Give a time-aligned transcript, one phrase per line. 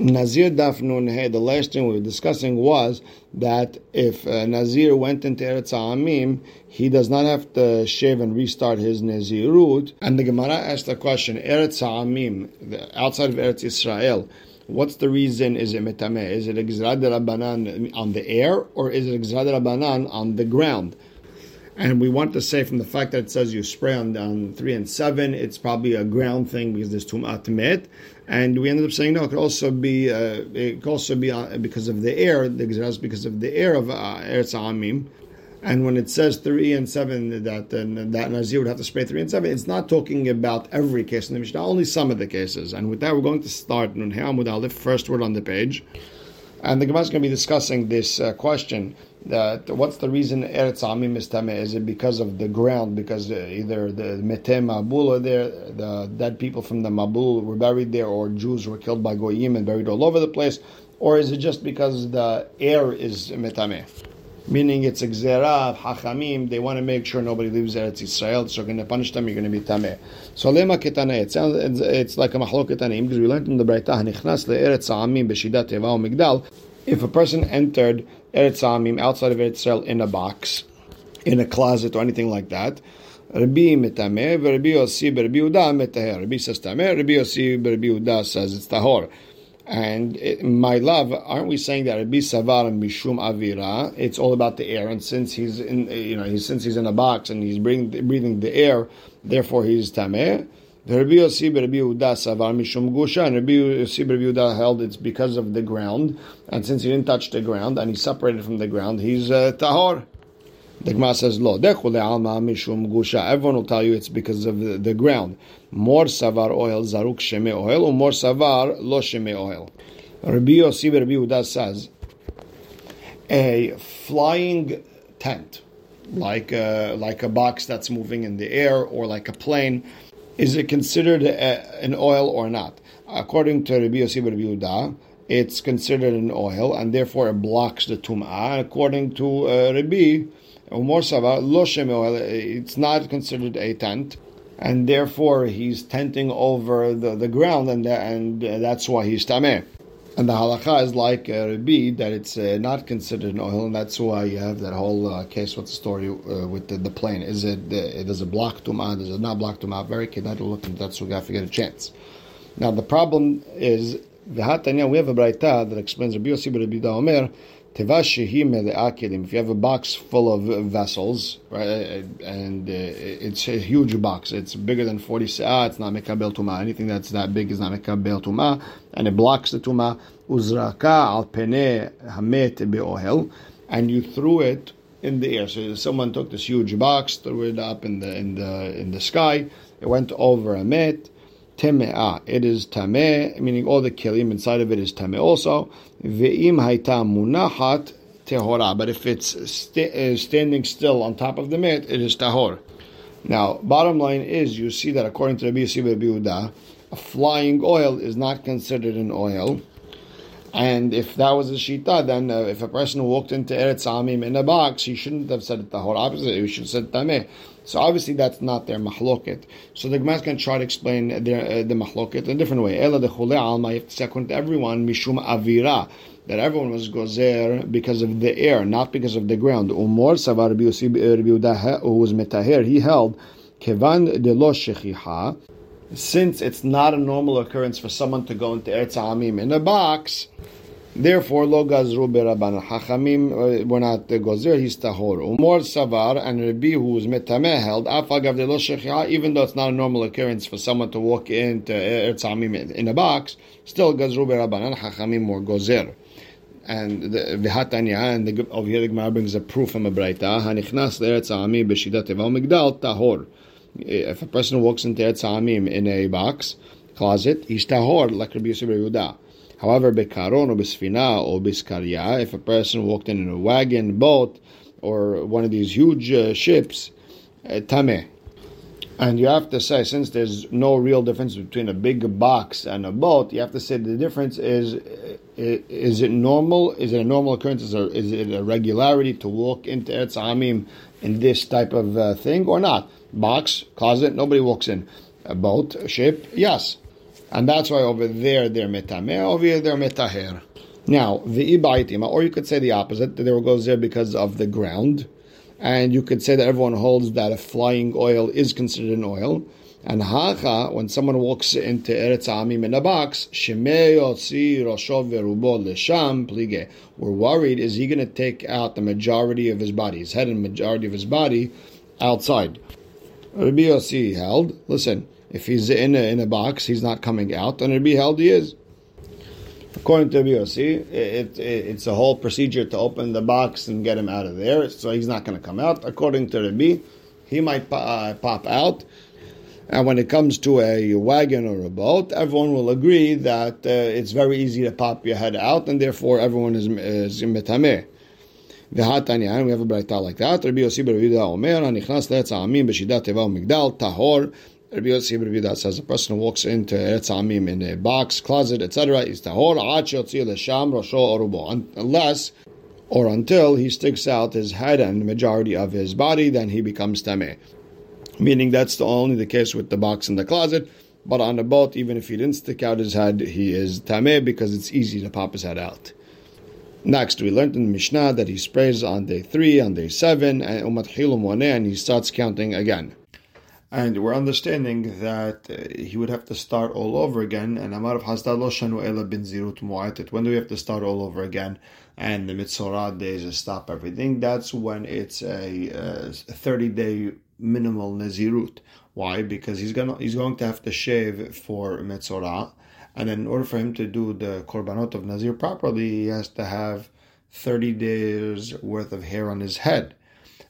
[0.00, 3.02] Nazir Daf Nun He, the last thing we were discussing was
[3.34, 8.34] that if uh, Nazir went into Eretz Amim, he does not have to shave and
[8.34, 9.92] restart his Nazirut.
[10.00, 12.48] And the Gemara asked the question, Eretz Amim,
[12.94, 14.26] outside of Eretz Israel,
[14.66, 16.30] what's the reason is it metameh?
[16.30, 20.36] Is it a Gzrad Rabbanan on the air, or is it a Gzrad Rabbanan on
[20.36, 20.96] the ground?
[21.76, 24.52] And we want to say from the fact that it says you spray on, on
[24.54, 27.86] three and seven, it's probably a ground thing because there's tumat met.
[28.28, 29.24] And we ended up saying no.
[29.24, 32.48] It could also be uh, it could also be uh, because of the air.
[32.48, 35.06] The exhaust because of the air of uh, Eretz Amim.
[35.62, 39.04] And when it says three and seven, that uh, that Nazir would have to spray
[39.04, 42.18] three and seven, it's not talking about every case in the Mishnah, only some of
[42.18, 42.72] the cases.
[42.72, 45.84] And with that, we're going to start Nun Amud Aleph, first word on the page.
[46.62, 50.82] And the Gemara is going to be discussing this uh, question what's the reason Eretz
[50.82, 51.56] Amim is Tameh?
[51.56, 52.96] Is it because of the ground?
[52.96, 57.56] Because uh, either the Mete Mabul are there, the dead people from the Mabul were
[57.56, 60.58] buried there, or Jews were killed by Goyim and buried all over the place?
[60.98, 63.86] Or is it just because the air is Metameh?
[64.48, 68.66] Meaning it's a Hachamim, they want to make sure nobody leaves Eretz Israel, so you're
[68.66, 69.98] going to punish them, you're going to be Tameh.
[70.34, 73.58] So Lema Ketaneh, it sounds, it's, it's like a Mahlok Ketanim, because we learned in
[73.58, 76.44] the Braitah, Nichnas le'eretz Amim b'shidat Teva Migdal,
[76.86, 80.64] if a person entered Eretz Amim outside of Eretz in a box,
[81.24, 82.80] in a closet or anything like that.
[83.32, 86.20] Rabbi mitameh, Rabbi Yossi, Rabbi Yehuda metaher.
[86.20, 89.08] Rabbi says tameh, Rabbi Yossi, Rabbi Yehuda says it's tahor.
[89.66, 93.94] And it, my love, aren't we saying that Rabbi Savar Mishum Avira?
[93.96, 96.92] It's all about the air, and since he's in, you know, since he's in a
[96.92, 98.88] box and he's breathing, breathing the air,
[99.22, 100.48] therefore he's tameh.
[100.86, 105.36] Rabbi Yossi Rabbi Yehuda Savar Mishum Gusha, and Rabbi Yossi Rabbi Yehuda held it's because
[105.36, 108.66] of the ground, and since he didn't touch the ground and he's separated from the
[108.66, 110.06] ground, he's uh, tahor.
[110.80, 114.78] The Gemara says, "Lo alma mishum gusha." Everyone will tell you it's because of the,
[114.78, 115.36] the ground.
[115.70, 119.68] More savar ohel zaruk sheme ohel, or more savar lo sheme ohel.
[120.22, 121.90] Rabbi Yossi Rabbi Yehuda says,
[123.28, 123.72] a
[124.06, 124.82] flying
[125.18, 125.60] tent,
[126.10, 129.84] like a, like a box that's moving in the air, or like a plane
[130.40, 132.80] is it considered a, an ohel or not?
[133.06, 134.96] According to Rabbi Yossi Rabbi Yehuda,
[135.28, 138.58] it's considered an ohel, and therefore it blocks the tum'ah.
[138.58, 140.24] According to uh, Rabbi
[140.72, 144.16] Umar Sava, ohel, it's not considered a tent,
[144.58, 149.64] and therefore he's tenting over the, the ground, and and that's why he's tameh.
[150.20, 153.74] And the halacha is like uh, Rabbi that it's uh, not considered an ohel, and
[153.74, 155.56] that's why you have that whole uh, case.
[155.56, 157.22] What's the story uh, with the, the plane?
[157.22, 158.98] Is it uh, does it block tuma?
[158.98, 159.88] Does it not block tuma?
[159.88, 161.92] Very kedai to look into that, so have to get a chance.
[162.58, 163.96] Now the problem is
[164.30, 164.90] v'hatanya.
[164.90, 167.30] We have a brayta that explains Rabbi Yossi Rabbi Omer
[167.76, 174.32] if you have a box full of vessels, right, and uh, it's a huge box,
[174.32, 176.60] it's bigger than 40 sa'ah, it's not mekabel tuma.
[176.60, 178.62] Anything that's that big is not mekabel tuma,
[178.94, 179.98] and it blocks the tuma.
[180.28, 183.30] Uzraka al pene hamet be'ohel,
[183.68, 184.72] and you threw it
[185.02, 185.48] in the air.
[185.48, 189.00] So someone took this huge box, threw it up in the in the in the
[189.00, 189.46] sky.
[189.80, 191.08] It went over a met
[191.60, 192.22] teme'ah.
[192.26, 195.70] It is tameh, meaning all the kelim inside of it is tameh also.
[196.02, 197.92] Ve'im haita munachat
[198.24, 198.76] tehora.
[198.76, 202.58] But if it's st- uh, standing still on top of the mat, it is tahor.
[203.24, 206.52] Now, bottom line is, you see that according to Rabbi Yossi Biuda,
[206.90, 209.62] a flying ohel is not considered an ohel.
[210.52, 214.24] And if that was a shita, then uh, if a person walked into Eretz Amim
[214.24, 216.34] in a box, he shouldn't have said it the whole opposite.
[216.34, 217.28] he should have said tameh.
[217.64, 219.44] So obviously that's not their mahloket.
[219.74, 222.80] So the Gemara to try to explain their, uh, the mahloket in a different way.
[222.80, 225.88] Ela de alma, you have to everyone, mishum avira,
[226.26, 229.70] that everyone was gozer because of the air, not because of the ground.
[229.70, 233.16] Umor savar Yehuda, who was metaher, he held
[233.60, 235.36] kevan de lo shechiha,
[235.94, 239.60] since it's not a normal occurrence for someone to go into Eretz Amim in a
[239.60, 240.28] box,
[240.96, 244.58] Therefore, lo gazru beraban hachamim uh, were not the gozer.
[244.58, 245.38] He's tahor.
[245.38, 249.08] Umor savar and Rabbi who was metameh held afagav de lo shechia.
[249.08, 252.88] Even though it's not a normal occurrence for someone to walk into Eretz Amim in
[252.88, 255.94] a box, still gazru beraban hachamim were gozer.
[256.66, 260.42] And the v'hatanya and the, over here the Gemara brings a proof from a brayta.
[260.42, 263.26] Hanichnas le'eretz Amim b'shidat teval migdal tahor.
[263.78, 266.56] If a person walks into Eretz Amim in a box
[266.96, 269.16] closet, he's tahor like Rabbi Yosef Yehuda.
[269.58, 274.38] However, bekaron or bisfina or biskarya, if a person walked in in a wagon, boat,
[274.80, 276.90] or one of these huge uh, ships,
[277.44, 278.06] uh, tameh.
[279.00, 282.84] And you have to say, since there's no real difference between a big box and
[282.84, 284.74] a boat, you have to say the difference is:
[285.38, 286.72] is it normal?
[286.72, 287.62] Is it a normal occurrence?
[287.62, 290.66] Is, is it a regularity to walk into Eretz Amim
[291.00, 292.90] in this type of uh, thing or not?
[293.14, 294.86] Box, closet, nobody walks in.
[295.24, 296.76] A boat, a ship, yes.
[297.32, 300.42] And that's why over there they're metameh, over here they're metaher.
[300.86, 304.36] Now, the ibaitima, or you could say the opposite, that there goes there because of
[304.36, 305.08] the ground.
[305.60, 309.46] And you could say that everyone holds that a flying ohel is considered an ohel.
[309.84, 313.28] And hacha, when someone walks into Eretz Amim in a box,
[316.98, 320.28] we're worried, is he going to take out the majority of his body, his head
[320.28, 321.50] and majority of his body,
[322.00, 322.58] outside?
[323.32, 327.62] Rabbi Yossi held, listen, if he's in a, in a box, he's not coming out,
[327.62, 328.54] and Rabbi held he is.
[329.75, 333.83] According to Rabbi Yossi, it, it, it's a whole procedure to open the box and
[333.83, 335.83] get him out of there, so he's not going to come out.
[335.83, 336.77] According to Rabbi,
[337.25, 338.85] he might uh, pop out,
[339.67, 343.69] and when it comes to a wagon or a boat, everyone will agree that uh,
[343.69, 347.85] it's very easy to pop your head out, and therefore everyone is is metameh.
[348.71, 352.67] והתניא, we have a ברייתא like that, רבי יוסי ברבי יהודה אומר, הנכנס לארץ העמים
[352.67, 354.19] בשידת תיבה ומגדל, טהור.
[354.72, 358.62] Rabbi Yossi Rabbi says a person who walks into Eretz Amim in a box, closet,
[358.62, 362.32] etc., is tahor ad rosho unless
[362.88, 366.60] or until he sticks out his head and the majority of his body, then he
[366.60, 367.36] becomes tameh
[368.20, 370.68] meaning that's the only the case with the box in the closet.
[371.06, 374.22] But on the boat, even if he didn't stick out his head, he is tameh
[374.24, 375.92] because it's easy to pop his head out.
[376.84, 380.42] Next, we learned in the Mishnah that he sprays on day three, on day seven,
[380.42, 382.94] and umat and he starts counting again.
[383.72, 387.56] And we're understanding that uh, he would have to start all over again.
[387.56, 390.10] And Amar Rav Hasda lo shanu ela bin zirut mu'atit.
[390.10, 391.58] When do we have to start all over again?
[391.96, 394.18] And the mitzorah days stop everything.
[394.18, 398.58] That's when it's a, uh, 30 day minimal nezirut.
[398.94, 399.22] Why?
[399.22, 402.52] Because he's gonna he's going to have to shave for metzorah,
[402.94, 406.44] and in order for him to do the korbanot of nazir properly, he has to
[406.44, 406.90] have
[407.30, 409.94] thirty days worth of hair on his head.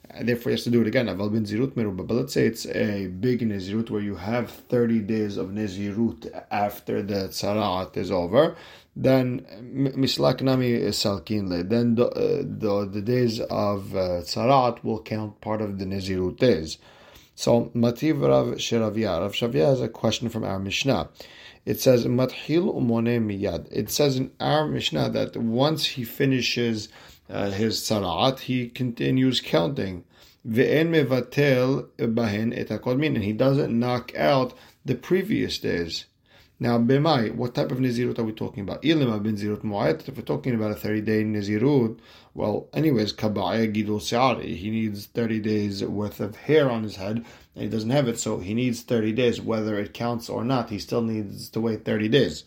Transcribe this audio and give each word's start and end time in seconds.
And 0.09 0.27
therefore, 0.27 0.49
he 0.49 0.53
has 0.55 0.63
to 0.65 0.69
do 0.69 0.81
it 0.81 0.87
again. 0.87 1.07
Aval 1.07 1.31
bin 1.31 1.45
zirut 1.45 1.71
meruba. 1.71 2.05
But 2.05 2.15
let's 2.15 2.33
say 2.33 2.45
it's 2.45 2.65
a 2.65 3.07
big 3.07 3.41
nezirut 3.41 3.89
where 3.89 4.01
you 4.01 4.15
have 4.15 4.49
thirty 4.49 4.99
days 4.99 5.37
of 5.37 5.49
nezirut 5.49 6.43
after 6.51 7.01
the 7.01 7.29
tzaraat 7.29 7.95
is 7.95 8.11
over. 8.11 8.55
Then 8.93 9.45
mislak 9.73 10.41
nami 10.41 10.79
salkinle. 10.89 11.69
Then 11.69 11.95
the, 11.95 12.07
uh, 12.07 12.43
the, 12.43 12.89
the 12.91 13.01
days 13.01 13.39
of 13.39 13.95
uh, 13.95 14.21
tzarat 14.23 14.83
will 14.83 15.01
count 15.01 15.39
part 15.39 15.61
of 15.61 15.79
the 15.79 15.85
nezirut 15.85 16.37
days. 16.37 16.77
So 17.35 17.71
mativ 17.73 18.21
Rav 18.21 18.57
Sheravia. 18.57 19.21
Rav 19.21 19.31
Shavia 19.31 19.67
has 19.67 19.79
a 19.79 19.87
question 19.87 20.27
from 20.27 20.43
our 20.43 20.59
Mishnah. 20.59 21.09
It 21.65 21.79
says 21.79 22.05
mathil 22.05 22.75
umone 22.75 23.23
miyad. 23.25 23.71
It 23.71 23.89
says 23.89 24.17
in 24.17 24.31
our 24.41 24.67
Mishnah 24.67 25.11
that 25.11 25.37
once 25.37 25.85
he 25.85 26.03
finishes 26.03 26.89
uh, 27.31 27.51
his 27.51 27.79
tzarat, 27.79 28.39
he 28.39 28.67
continues 28.69 29.39
counting. 29.39 30.03
Ve'en 30.47 30.89
mevatel 30.89 31.87
bahen 31.97 32.51
et 32.57 32.71
and 32.71 33.23
he 33.23 33.31
doesn't 33.31 33.79
knock 33.79 34.15
out 34.15 34.53
the 34.83 34.95
previous 34.95 35.57
days. 35.59 36.05
Now, 36.59 36.77
b'mai, 36.77 37.33
what 37.33 37.55
type 37.55 37.71
of 37.71 37.79
nizirut 37.79 38.19
are 38.19 38.23
we 38.23 38.33
talking 38.33 38.61
about? 38.61 38.83
Ilima 38.83 39.21
bin 39.23 39.35
zirut 39.35 39.61
mu'ayat. 39.61 40.07
If 40.07 40.17
we're 40.17 40.23
talking 40.23 40.53
about 40.53 40.71
a 40.71 40.75
30-day 40.75 41.23
nizirut, 41.23 41.99
well, 42.35 42.67
anyways, 42.73 43.13
kabaya 43.13 43.71
gidul 43.73 43.99
se'ari. 43.99 44.55
He 44.55 44.69
needs 44.69 45.07
30 45.07 45.39
days 45.39 45.83
worth 45.83 46.19
of 46.19 46.35
hair 46.35 46.69
on 46.69 46.83
his 46.83 46.97
head, 46.97 47.25
and 47.55 47.63
he 47.63 47.67
doesn't 47.67 47.89
have 47.89 48.07
it, 48.07 48.19
so 48.19 48.37
he 48.37 48.53
needs 48.53 48.81
30 48.81 49.11
days. 49.13 49.41
Whether 49.41 49.79
it 49.79 49.93
counts 49.93 50.29
or 50.29 50.43
not, 50.43 50.69
he 50.69 50.77
still 50.77 51.01
needs 51.01 51.49
to 51.49 51.61
wait 51.61 51.83
30 51.83 52.09
days. 52.09 52.43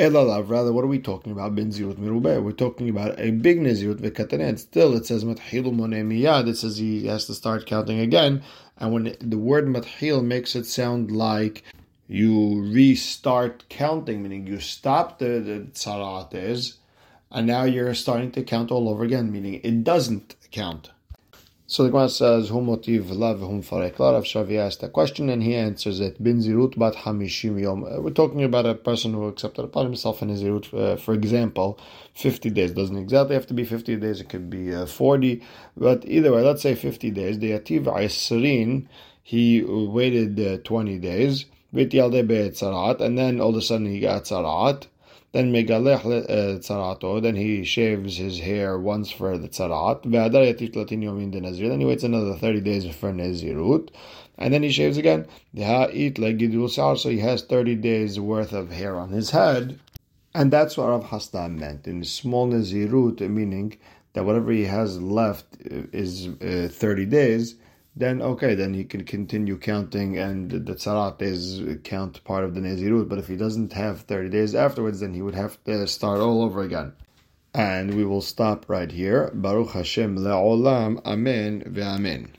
Elalav, 0.00 0.48
rather, 0.48 0.72
what 0.72 0.82
are 0.82 0.86
we 0.86 0.98
talking 0.98 1.30
about? 1.30 1.54
Bin 1.54 1.68
zirut 1.68 1.96
mirubeh. 1.96 2.42
We're 2.42 2.52
talking 2.52 2.88
about 2.88 3.20
a 3.20 3.32
big 3.32 3.60
nizirut 3.60 4.00
v'katanen. 4.00 4.58
Still, 4.58 4.96
it 4.96 5.04
says 5.04 5.24
mathilu 5.24 5.74
miyad. 5.74 6.48
It 6.48 6.56
says 6.56 6.78
he 6.78 7.06
has 7.06 7.26
to 7.26 7.34
start 7.34 7.66
counting 7.66 8.00
again. 8.00 8.42
And 8.78 8.94
when 8.94 9.14
the 9.20 9.36
word 9.36 9.66
mathil 9.66 10.24
makes 10.24 10.56
it 10.56 10.64
sound 10.64 11.10
like 11.10 11.64
you 12.08 12.62
restart 12.72 13.68
counting, 13.68 14.22
meaning 14.22 14.46
you 14.46 14.58
stop 14.58 15.18
the, 15.18 15.38
the 15.38 15.66
tzarates, 15.74 16.78
and 17.30 17.46
now 17.46 17.64
you're 17.64 17.92
starting 17.92 18.32
to 18.32 18.42
count 18.42 18.70
all 18.70 18.88
over 18.88 19.04
again, 19.04 19.30
meaning 19.30 19.60
it 19.62 19.84
doesn't 19.84 20.34
count. 20.50 20.92
So 21.72 21.84
the 21.84 21.90
Gemara 21.90 22.08
says, 22.08 22.48
"Who 22.48 22.62
motiv 22.62 23.12
lav 23.16 23.38
hum 23.38 23.62
farek 23.62 24.00
Rav 24.00 24.24
Shavi 24.24 24.56
asked 24.56 24.82
a 24.82 24.88
question, 24.88 25.30
and 25.30 25.40
he 25.40 25.54
answers 25.54 26.00
it. 26.00 26.20
Bin 26.20 26.38
zirut 26.38 26.76
bat 26.76 26.96
hamishim 26.96 27.60
yom. 27.62 27.84
Uh, 27.84 28.00
we're 28.00 28.10
talking 28.10 28.42
about 28.42 28.66
a 28.66 28.74
person 28.74 29.14
who 29.14 29.28
accepted 29.28 29.62
upon 29.62 29.86
himself 29.86 30.20
in 30.20 30.30
his 30.30 30.42
zirut, 30.42 30.74
uh, 30.74 30.96
for 30.96 31.14
example, 31.14 31.78
fifty 32.12 32.50
days. 32.50 32.72
Doesn't 32.72 32.96
exactly 32.96 33.36
have 33.36 33.46
to 33.46 33.54
be 33.54 33.64
fifty 33.64 33.94
days. 33.94 34.20
It 34.20 34.28
could 34.28 34.50
be 34.50 34.74
uh, 34.74 34.86
forty, 34.86 35.44
but 35.76 36.04
either 36.08 36.32
way, 36.32 36.42
let's 36.42 36.62
say 36.62 36.74
fifty 36.74 37.12
days. 37.12 37.38
The 37.38 37.52
ativ 37.52 37.84
isrin, 37.84 38.88
he 39.22 39.62
waited 39.62 40.40
uh, 40.40 40.58
twenty 40.64 40.98
days 40.98 41.46
sarat 41.72 43.00
and 43.00 43.16
then 43.16 43.40
all 43.40 43.50
of 43.50 43.56
a 43.56 43.62
sudden 43.62 43.86
he 43.86 44.00
got 44.00 44.24
tzarat. 44.24 44.86
Then 45.32 45.52
megalech 45.52 46.02
tzarato. 46.02 47.22
Then 47.22 47.36
he 47.36 47.62
shaves 47.62 48.16
his 48.16 48.40
hair 48.40 48.78
once 48.78 49.10
for 49.12 49.38
the 49.38 49.48
tzarat. 49.48 50.02
Then 51.68 51.80
he 51.80 51.86
waits 51.86 52.02
another 52.02 52.34
thirty 52.34 52.60
days 52.60 52.84
for 52.94 53.12
nezirut, 53.12 53.90
and 54.36 54.52
then 54.52 54.62
he 54.64 54.70
shaves 54.70 54.96
again. 54.96 55.26
So 55.54 57.10
he 57.10 57.18
has 57.20 57.42
thirty 57.42 57.76
days 57.76 58.18
worth 58.18 58.52
of 58.52 58.72
hair 58.72 58.96
on 58.96 59.10
his 59.10 59.30
head, 59.30 59.78
and 60.34 60.50
that's 60.52 60.76
what 60.76 60.88
Rav 60.88 61.04
Hasda 61.04 61.48
meant 61.56 61.86
in 61.86 62.02
small 62.02 62.48
nezirut, 62.48 63.20
meaning 63.20 63.78
that 64.14 64.24
whatever 64.24 64.50
he 64.50 64.64
has 64.64 65.00
left 65.00 65.46
is 65.60 66.26
uh, 66.26 66.68
thirty 66.72 67.06
days 67.06 67.54
then 67.94 68.22
okay, 68.22 68.54
then 68.54 68.74
he 68.74 68.84
can 68.84 69.04
continue 69.04 69.58
counting, 69.58 70.16
and 70.18 70.50
the 70.50 70.74
tzarat 70.74 71.20
is 71.20 71.60
uh, 71.60 71.74
count 71.84 72.22
part 72.24 72.44
of 72.44 72.54
the 72.54 72.60
nezirut. 72.60 73.08
But 73.08 73.18
if 73.18 73.28
he 73.28 73.36
doesn't 73.36 73.72
have 73.72 74.02
thirty 74.02 74.28
days 74.28 74.54
afterwards, 74.54 75.00
then 75.00 75.14
he 75.14 75.22
would 75.22 75.34
have 75.34 75.62
to 75.64 75.86
start 75.86 76.20
all 76.20 76.42
over 76.42 76.62
again. 76.62 76.92
And 77.52 77.94
we 77.94 78.04
will 78.04 78.22
stop 78.22 78.68
right 78.68 78.90
here. 78.90 79.30
Baruch 79.34 79.72
Hashem 79.72 80.16
le'olam. 80.16 81.04
Amen 81.04 81.62
ve'amen. 81.66 82.30